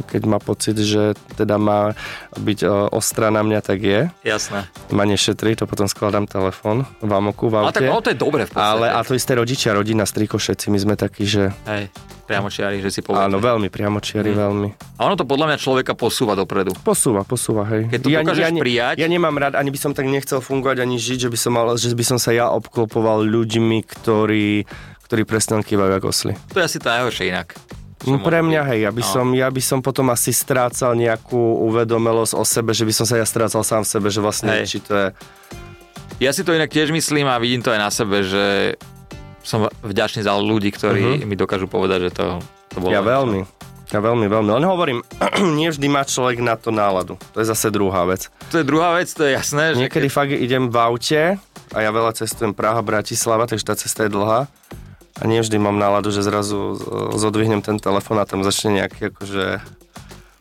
[0.04, 1.96] keď má pocit, že teda má
[2.36, 4.68] byť o, ostrá na mňa, tak je Jasné.
[4.92, 7.80] ma nešetrí, to potom skladám telefón v amoku v Ale aute.
[7.80, 8.68] tak ono to je dobre v podstate.
[8.68, 11.88] ale a to isté rodičia, rodina, striko, všetci my sme takí, že Hej,
[12.30, 13.26] priamočiari, že si povedal.
[13.26, 14.68] áno, veľmi priamočiari, veľmi.
[14.96, 16.70] A ono to podľa mňa človeka posúva dopredu.
[16.80, 17.88] Posúva, posúva, hej.
[17.88, 20.96] Keď to dokážeš ne- prijať- ja nemám rád, ani by som tak nechcel fungovať, ani
[20.96, 24.62] žiť, že by som, mal, že by som sa ja obklopoval ľuďmi, ktorí,
[25.04, 26.32] ktorí presne kývajú ako osly.
[26.54, 27.58] To je asi to najhoršie inak.
[28.00, 29.12] No, pre mňa, hej, ja by, No.
[29.12, 31.36] som, ja by som potom asi strácal nejakú
[31.68, 34.64] uvedomelosť o sebe, že by som sa ja strácal sám v sebe, že vlastne, Hej.
[34.66, 35.06] či to je
[36.16, 38.76] Ja si to inak tiež myslím a vidím to aj na sebe, že
[39.42, 41.28] som vďačný za ľudí, ktorí uh-huh.
[41.28, 42.26] mi dokážu povedať, že to,
[42.72, 42.92] to bolo...
[42.92, 43.44] Ja veľmi.
[43.90, 44.50] Ja veľmi, veľmi.
[44.54, 44.98] Len hovorím,
[45.58, 47.18] nie vždy má človek na to náladu.
[47.34, 48.30] To je zase druhá vec.
[48.54, 49.74] To je druhá vec, to je jasné.
[49.74, 50.14] Že Niekedy keď...
[50.14, 51.22] fakt idem v aute
[51.74, 54.46] a ja veľa cestujem Praha, Bratislava, takže tá cesta je dlhá.
[55.20, 56.80] A nie vždy mám náladu, že zrazu
[57.18, 59.60] zodvihnem ten telefon a tam začne nejaký akože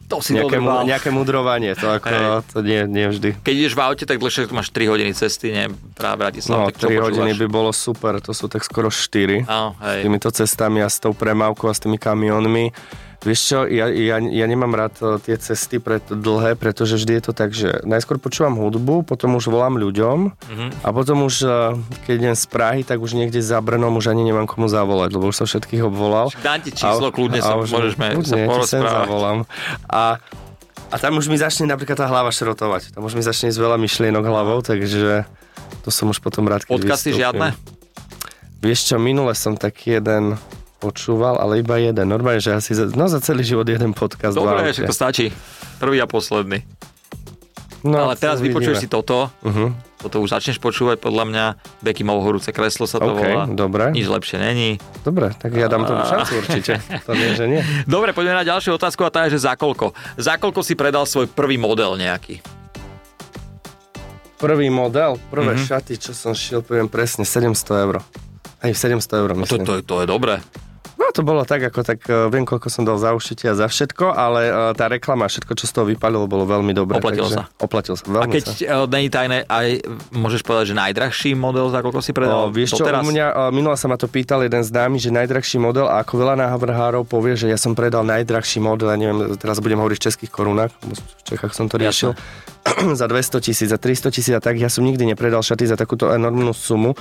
[0.09, 2.41] to si nejaké, mu, nejaké mudrovanie, to, ako, hey.
[2.49, 3.37] to nie, nie vždy.
[3.45, 5.69] Keď ideš v aute, tak dlhšie máš 3 hodiny cesty, nie?
[5.93, 6.67] Práve Bratislava.
[6.67, 9.45] No, 3 hodiny by bolo super, to sú tak skoro 4.
[9.45, 10.01] Oh, hej.
[10.01, 12.73] S týmito cestami a s tou premávkou a s tými kamionmi.
[13.19, 17.23] Vieš čo, ja, ja, ja nemám rád eh, tie cesty pred dlhé, pretože vždy je
[17.27, 20.69] to tak, že najskôr počúvam hudbu, potom už volám ľuďom mm-hmm.
[20.83, 21.75] a potom už, eh,
[22.07, 25.27] keď idem z Prahy, tak už niekde za Brnom už ani nemám komu zavolať, lebo
[25.27, 26.31] už som všetkých obvolal.
[26.39, 29.43] Dám ti číslo, a, kľudne sa, už, môžeš kľudne, sa zavolám.
[29.91, 30.23] A,
[30.87, 32.95] a tam už mi začne napríklad tá hlava šrotovať.
[32.95, 35.27] Tam už mi začne z veľa myšlienok hlavou, takže
[35.83, 37.23] to som už potom rád, keď Podcasty vystúpim.
[37.27, 37.47] žiadne?
[38.63, 40.39] Vieš čo, minule som taký jeden
[40.79, 42.07] počúval, ale iba jeden.
[42.07, 44.39] Normálne, že asi za, no za celý život jeden podcast.
[44.39, 45.29] Dobre, že to stačí.
[45.77, 46.63] Prvý a posledný.
[47.79, 49.31] No, ale teraz vypočuješ si toto.
[49.39, 49.71] Uh-huh.
[49.99, 51.45] Toto už začneš počúvať, podľa mňa.
[51.83, 53.43] Beky mal horúce kreslo sa to okay, volá.
[53.47, 53.91] dobre.
[53.95, 54.79] Nič lepšie není.
[55.03, 56.79] Dobre, tak ja dám tomu šancu určite.
[57.07, 57.61] To nie, že nie.
[57.87, 59.95] Dobre, poďme na ďalšiu otázku a tá je, že za koľko?
[60.19, 62.43] Za koľko si predal svoj prvý model nejaký?
[64.39, 65.19] Prvý model?
[65.31, 65.67] Prvé uh-huh.
[65.67, 68.03] šaty, čo som šiel, poviem presne, 700 eur.
[68.59, 69.63] Aj 700 eur, myslím.
[69.63, 70.43] To, to, to je dobré.
[70.99, 73.71] No to bolo tak, ako tak, uh, viem, koľko som dal za ušite a za
[73.71, 76.99] všetko, ale uh, tá reklama, všetko, čo z toho vypalilo, bolo veľmi dobré.
[76.99, 77.47] Oplatilo sa.
[77.55, 79.79] Oplatil sa, veľmi A keď uh, není tajné, aj
[80.11, 82.51] môžeš povedať, že najdrahší model, za koľko si predal?
[82.51, 82.99] Uh, vieš čo, teraz?
[82.99, 86.19] u mňa, minula sa ma to pýtal jeden z námi, že najdrahší model a ako
[86.19, 90.03] veľa návrhárov povie, že ja som predal najdrahší model, ja neviem, teraz budem hovoriť v
[90.03, 92.11] českých korunách, v Čechách som to riešil,
[92.99, 96.11] za 200 tisíc, za 300 tisíc a tak, ja som nikdy nepredal šaty za takúto
[96.11, 96.91] enormnú sumu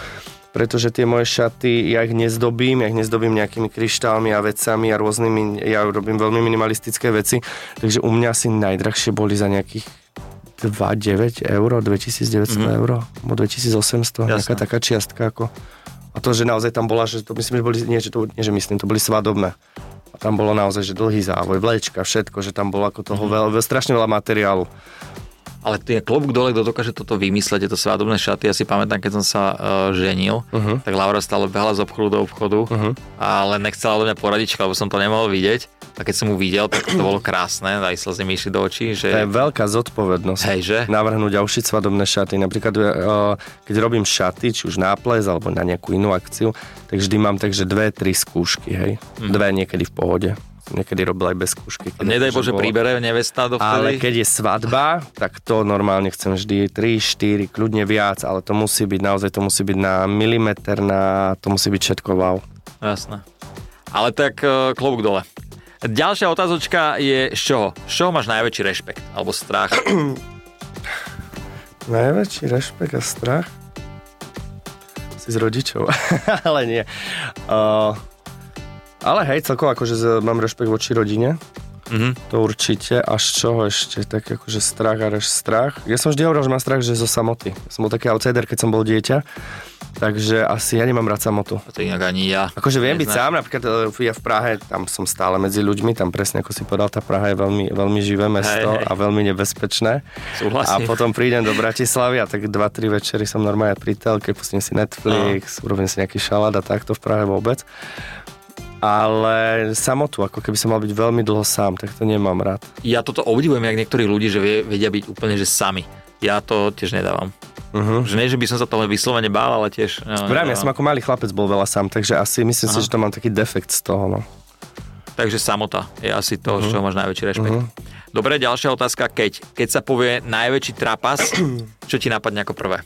[0.53, 4.97] pretože tie moje šaty, ja ich nezdobím, ja ich nezdobím nejakými kryštálmi a vecami a
[4.97, 7.45] rôznymi, ja robím veľmi minimalistické veci,
[7.79, 9.85] takže u mňa asi najdrahšie boli za nejakých
[10.59, 12.77] 2,9 eur, 2900 mm-hmm.
[12.83, 14.27] eur, alebo 2800, Jasne.
[14.27, 15.47] nejaká taká čiastka ako.
[16.13, 18.43] A to, že naozaj tam bola, že to myslím, že boli, nie, že to, nie,
[18.43, 19.55] že myslím, to boli svadobné.
[20.11, 23.55] A tam bolo naozaj, že dlhý závoj, vlečka, všetko, že tam bolo ako toho mm-hmm.
[23.55, 24.67] veľa, strašne veľa materiálu.
[25.59, 28.47] Ale je klobúk dole, kto dokáže toto vymysleť, tieto svadobné šaty.
[28.47, 29.59] Ja si pamätám, keď som sa uh,
[29.91, 30.79] ženil, uh-huh.
[30.87, 32.93] tak Laura stále behala z obchodu do obchodu, uh-huh.
[33.19, 35.67] ale nechcela do mňa poradiť, lebo som to nemohol vidieť.
[35.99, 38.95] A keď som mu videl, tak to bolo krásne, aj slzy mi išli do očí.
[38.95, 39.19] Že...
[39.19, 40.43] To je veľká zodpovednosť.
[40.47, 40.79] Hej, že?
[40.87, 42.39] Navrhnúť a ušiť svadobné šaty.
[42.39, 43.35] Napríklad, uh,
[43.67, 46.55] keď robím šaty, či už na ples alebo na nejakú inú akciu,
[46.87, 48.93] tak vždy mám takže dve, tri skúšky, hej.
[49.03, 49.27] Uh-huh.
[49.35, 50.31] Dve niekedy v pohode
[50.73, 51.89] niekedy robil aj bez skúšky.
[52.01, 52.61] Nedaj Bože, bolo.
[52.61, 57.85] príbere nevesta do Ale keď je svadba, tak to normálne chcem vždy 3, 4, kľudne
[57.89, 61.81] viac, ale to musí byť, naozaj to musí byť na milimeter, na, to musí byť
[61.81, 62.37] všetko wow.
[62.85, 63.25] Jasné.
[63.89, 65.25] Ale tak uh, klobúk dole.
[65.79, 67.69] Ďalšia otázočka je z čoho?
[67.87, 69.71] Z čoho máš najväčší rešpekt alebo strach?
[71.87, 73.47] najväčší rešpekt a strach?
[75.23, 75.87] Si z rodičov.
[76.47, 76.83] Ale nie.
[77.47, 77.95] Uh,
[79.03, 81.39] ale hej, celkovo akože mám rešpekt voči rodine.
[81.89, 82.13] Mm-hmm.
[82.31, 83.01] To určite.
[83.01, 84.05] Až čoho ešte?
[84.05, 85.81] Tak akože strach a reš strach.
[85.89, 87.57] Ja som vždy hovoril, že mám strach, že zo samoty.
[87.57, 89.25] Ja som bol taký outsider, keď som bol dieťa.
[89.99, 91.59] Takže asi ja nemám rád samotu.
[91.59, 92.53] To inak ani ja.
[92.55, 96.15] Akože viem byť sám, napríklad e, ja v Prahe, tam som stále medzi ľuďmi, tam
[96.15, 98.87] presne ako si povedal, tá Praha je veľmi, veľmi živé mesto hej, hej.
[98.87, 100.07] a veľmi nebezpečné.
[100.39, 100.71] Súhlasím.
[100.71, 104.71] A potom prídem do Bratislavy a tak 2-3 večery som normálne pri telke, pustím si
[104.77, 105.67] Netflix, no.
[105.67, 107.67] urobím si nejaký šalát a takto v Prahe vôbec
[108.79, 112.63] ale samotu, ako keby som mal byť veľmi dlho sám, tak to nemám rád.
[112.87, 115.83] Ja toto obdivujem, jak niektorí ľudí, že vedia byť úplne že sami.
[116.19, 117.31] Ja to tiež nedávam.
[117.71, 118.03] Uh-huh.
[118.03, 120.03] Že nie, že by som sa toho vyslovene bál, ale tiež...
[120.03, 122.75] No, Správne, ja som ako malý chlapec bol veľa sám, takže asi myslím Aha.
[122.75, 124.09] si, že to mám taký defekt z toho.
[124.09, 124.21] No.
[125.15, 126.65] Takže samota je asi to, uh-huh.
[126.65, 127.55] z čoho máš najväčší rešpekt.
[127.55, 127.71] Uh-huh.
[128.09, 129.13] Dobre, ďalšia otázka.
[129.13, 131.35] Keď, keď sa povie najväčší trapas,
[131.91, 132.81] čo ti napadne ako prvé?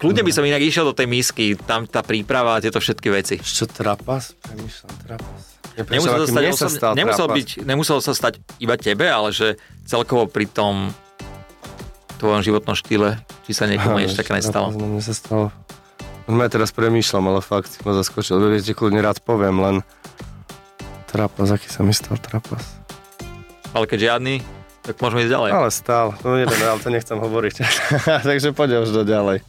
[0.00, 3.36] Kľudne by som inak išiel do tej misky, tam tá príprava a tieto všetky veci.
[3.36, 4.32] Čo trapas?
[4.40, 5.40] Premýšľam, trapas.
[5.76, 10.24] nemusel, sa stať, sa stal nemusel, byť, nemusel sa stať iba tebe, ale že celkovo
[10.24, 10.96] pri tom
[12.16, 14.72] tvojom životnom štýle, či sa niekomu niečo také nestalo.
[14.72, 15.52] Mne sa stalo.
[16.30, 18.40] Ja teraz premýšľam, ale fakt si ma zaskočil.
[18.40, 19.76] Viete, kľudne rád poviem, len
[21.12, 22.80] trapas, aký sa mi stal trapas.
[23.76, 24.40] Ale keď žiadny,
[24.80, 25.50] tak môžeme ísť ďalej.
[25.52, 27.54] Ale stále, no jeden, ale to nechcem hovoriť.
[28.30, 29.44] Takže poďme už do ďalej.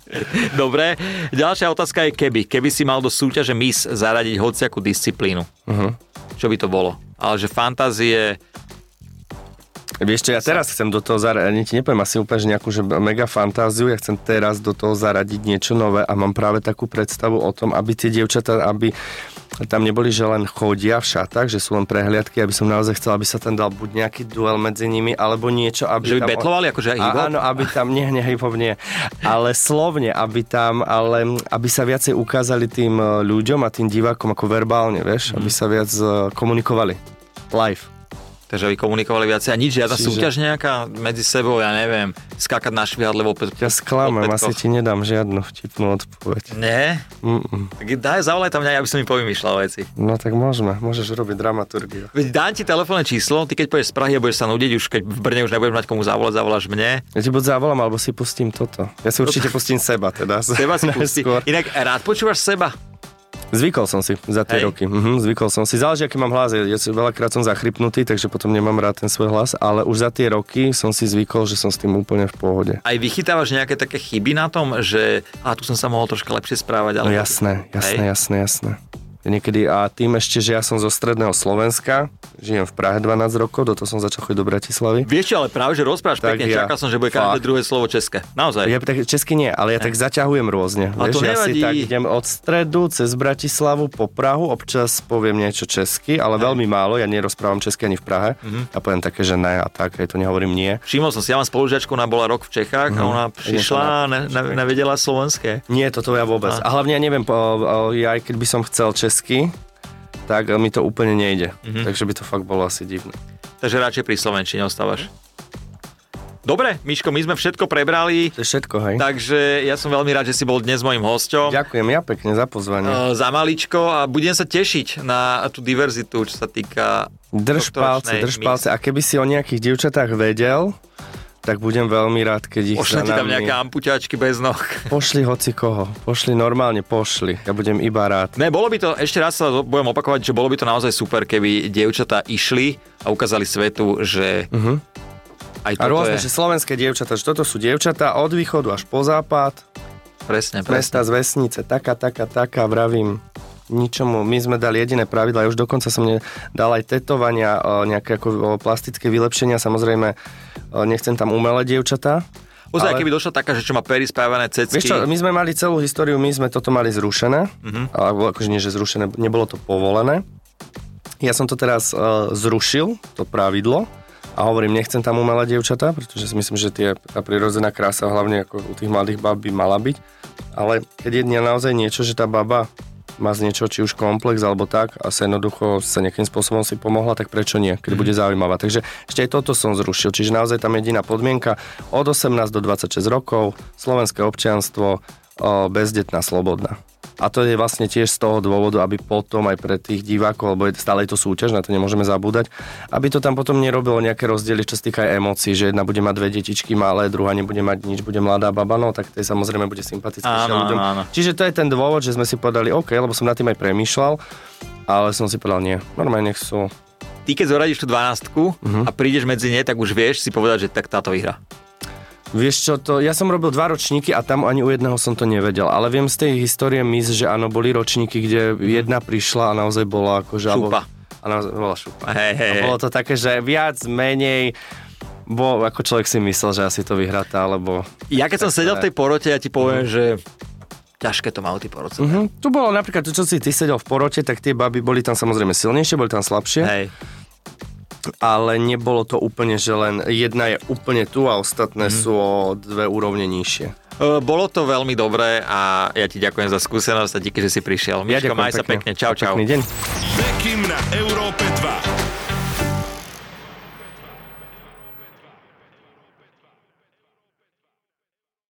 [0.59, 0.99] Dobre,
[1.31, 2.51] ďalšia otázka je keby.
[2.51, 5.91] Keby si mal do súťaže MIS zaradiť hociakú disciplínu, uh-huh.
[6.35, 6.99] čo by to bolo?
[7.15, 8.35] Ale že fantázie,
[10.01, 13.85] Vieš čo, ja teraz chcem do toho zaradiť, nepoviem asi úplne nejakú že mega fantáziu,
[13.85, 17.69] ja chcem teraz do toho zaradiť niečo nové a mám práve takú predstavu o tom,
[17.69, 18.89] aby tie dievčatá, aby
[19.67, 23.17] tam neboli, že len chodia v šatách, že sú len prehliadky, aby som naozaj chcel,
[23.17, 26.31] aby sa tam dal buď nejaký duel medzi nimi, alebo niečo, aby Že by tam...
[26.33, 28.73] betlovali, akože hip Áno, aby tam, nie, nie, hip-hop nie,
[29.21, 34.33] ale slovne, aby tam, ale aby sa viacej ukázali tým e, ľuďom a tým divákom
[34.33, 36.97] ako verbálne, vieš, aby sa viac e, komunikovali.
[37.53, 38.00] Live.
[38.51, 39.49] Takže aby komunikovali viacej.
[39.49, 43.71] A nič, žiadna Čiže- súťaž nejaká medzi sebou, ja neviem, skákať na švihadle vo Ja
[43.71, 46.59] sklamem, asi ti nedám žiadnu vtipnú odpoveď.
[46.59, 46.99] Nie?
[47.23, 47.71] Mm-mm.
[47.71, 49.87] Tak daj, zavolaj tam mňa, aby som mi povymýšľal veci.
[49.95, 52.11] No tak môžeme, môžeš robiť dramaturgiu.
[52.11, 54.85] Veď dám ti telefónne číslo, ty keď pôjdeš z Prahy a budeš sa nudiť, už
[54.89, 57.07] keď v Brne už nebudeš mať komu zavolať, zavoláš mne.
[57.15, 58.91] Ja ti buď zavolám, alebo si pustím toto.
[59.07, 60.43] Ja si určite pustím seba teda.
[60.43, 61.23] Seba si pustí.
[61.23, 62.75] Inak rád počúvaš seba.
[63.51, 64.71] Zvykol som si za tie Hej.
[64.71, 64.83] roky.
[64.87, 65.75] Mhm, zvykol som si.
[65.75, 66.55] Záleží, aký mám hlas.
[66.55, 70.09] Ja, ja veľakrát som zachrypnutý, takže potom nemám rád ten svoj hlas, ale už za
[70.09, 72.73] tie roky som si zvykol, že som s tým úplne v pohode.
[72.81, 76.63] Aj vychytávaš nejaké také chyby na tom, že a tu som sa mohol troška lepšie
[76.63, 77.03] správať.
[77.03, 78.07] No alebo- jasné, jasné, Hej.
[78.15, 78.71] jasné, jasné.
[79.21, 82.09] Niekedy a tým ešte, že ja som zo stredného Slovenska,
[82.41, 84.99] žijem v Prahe 12 rokov, do toho som začal chodiť do Bratislavy.
[85.05, 86.65] Vieš čo, ale práve, že rozprávaš pekne, ja.
[86.65, 88.25] čakal som, že bude každé druhé slovo české.
[88.33, 88.65] Naozaj.
[88.65, 90.89] Ja tak česky nie, ale ja tak zaťahujem rôzne.
[90.97, 95.37] A to Vieš, ja si tak idem od stredu cez Bratislavu po Prahu, občas poviem
[95.37, 98.29] niečo česky, ale veľmi málo, ja nerozprávam česky ani v Prahe.
[98.41, 98.73] Mhm.
[98.73, 100.81] A poviem také, že ne a tak, aj to nehovorím nie.
[100.81, 104.05] Všimol som si, ja mám spolužiačku, ona bola rok v Čechách a ona prišla a
[104.09, 105.61] ne, ne, nevedela slovenské.
[105.69, 106.57] Nie, toto ja vôbec.
[106.57, 107.21] A hlavne ja neviem,
[108.01, 109.10] ja aj keď by som chcel česky,
[110.25, 111.51] tak mi to úplne nejde.
[111.67, 111.83] Mhm.
[111.83, 113.11] Takže by to fakt bolo asi divné.
[113.59, 115.11] Takže radšej pri Slovenčine ostávaš.
[116.41, 118.95] Dobre, Miško, my sme všetko prebrali, To je všetko, hej?
[118.97, 121.53] takže ja som veľmi rád, že si bol dnes mojim hosťom.
[121.53, 122.89] Ďakujem ja pekne za pozvanie.
[122.89, 128.17] Eh, za maličko a budem sa tešiť na tú diverzitu, čo sa týka Drž palce,
[128.25, 128.73] drž palce.
[128.73, 130.73] A keby si o nejakých dievčatách vedel,
[131.41, 134.57] tak budem veľmi rád, keď ich ti tam nami- nejaké ampuťačky bez noh.
[134.93, 135.89] Pošli hoci koho.
[136.05, 137.41] Pošli normálne, pošli.
[137.43, 138.37] Ja budem iba rád.
[138.37, 141.25] Ne, bolo by to, ešte raz sa budem opakovať, že bolo by to naozaj super,
[141.25, 144.77] keby dievčatá išli a ukázali svetu, že uh-huh.
[145.65, 145.81] aj.
[145.81, 146.29] A rôzne, je...
[146.29, 149.57] že slovenské dievčatá, že toto sú dievčatá od východu až po západ,
[150.21, 150.77] Presne, presne.
[150.77, 153.17] mesta, z vesnice, taká, taká, taká, vravím,
[153.73, 154.21] ničomu.
[154.21, 156.21] My sme dali jediné pravidla, už dokonca som
[156.53, 157.57] dal aj tetovania,
[157.89, 160.13] nejaké ako plastické vylepšenia, samozrejme,
[160.73, 162.23] nechcem tam umelé dievčatá.
[162.71, 164.79] Ozaj, ale- keby došla taká, že čo má pery spávané cecky.
[164.79, 167.85] Vieš čo, my sme mali celú históriu, my sme toto mali zrušené, uh-huh.
[167.91, 170.23] alebo akože nie, že zrušené, nebolo to povolené.
[171.19, 173.91] Ja som to teraz uh, zrušil, to pravidlo,
[174.31, 178.47] a hovorím, nechcem tam umelé dievčatá, pretože si myslím, že tie, tá prirodzená krása, hlavne
[178.47, 179.99] ako u tých mladých bab by mala byť.
[180.55, 182.71] Ale keď je naozaj niečo, že tá baba
[183.17, 186.77] má z niečo, či už komplex alebo tak a sa jednoducho sa nejakým spôsobom si
[186.77, 188.61] pomohla, tak prečo nie, keď bude zaujímavá.
[188.61, 190.13] Takže ešte aj toto som zrušil.
[190.13, 191.57] Čiže naozaj tam jediná podmienka
[191.89, 195.01] od 18 do 26 rokov, slovenské občianstvo,
[195.73, 196.77] bezdetná, slobodná.
[197.21, 200.65] A to je vlastne tiež z toho dôvodu, aby potom aj pre tých divákov, lebo
[200.65, 202.49] je, stále je to súťaž, na to nemôžeme zabúdať,
[202.89, 205.99] aby to tam potom nerobilo nejaké rozdiely, čo sa týka aj emócií, že jedna bude
[205.99, 209.23] mať dve detičky malé, druhá nebude mať nič, bude mladá baba, no tak to je
[209.23, 210.77] samozrejme bude sympatickejšia Áno, ľuďom.
[210.77, 211.01] áno.
[211.07, 213.55] Čiže to je ten dôvod, že sme si povedali, OK, lebo som nad tým aj
[213.55, 214.17] premýšľal,
[214.85, 216.73] ale som si povedal, nie, normálne nech sú.
[217.21, 218.81] Ty keď zoradíš tú 12 Mhm.
[218.83, 221.37] a prídeš medzi ne, tak už vieš si povedať, že tak táto vyhra.
[222.31, 225.27] Vieš čo, to, ja som robil dva ročníky a tam ani u jedného som to
[225.27, 229.57] nevedel, ale viem z tej histórie mis, že áno, boli ročníky, kde jedna prišla a
[229.57, 230.47] naozaj bola akože...
[230.55, 230.87] Šupa.
[231.21, 232.05] A naozaj bola šupa.
[232.15, 234.55] Hej, hej, A bolo to také, že viac, menej,
[235.27, 237.83] bo ako človek si myslel, že asi to vyhratá, alebo...
[238.07, 240.15] Ja keď som sedel v tej porote, ja ti poviem, že
[241.03, 241.99] ťažké to majú tí porodce.
[241.99, 242.31] Uh-huh.
[242.39, 245.19] Tu bolo napríklad, to, čo si ty sedel v porote, tak tie baby boli tam
[245.19, 246.85] samozrejme silnejšie, boli tam slabšie, Hej.
[248.17, 251.93] Ale nebolo to úplne, že len jedna je úplne tu a ostatné Mhm.
[251.93, 253.67] sú o dve úrovne nižšie.
[253.93, 257.59] E, Bolo to veľmi dobré a ja ti ďakujem za skúsenosť a díky, že si
[257.59, 258.01] prišiel.
[258.01, 258.91] Miško, ďakujem maj sa pekne.
[258.93, 259.33] Čau, čau.
[259.33, 259.59] Pekný deň.
[260.15, 261.90] Bekim na Európe 2.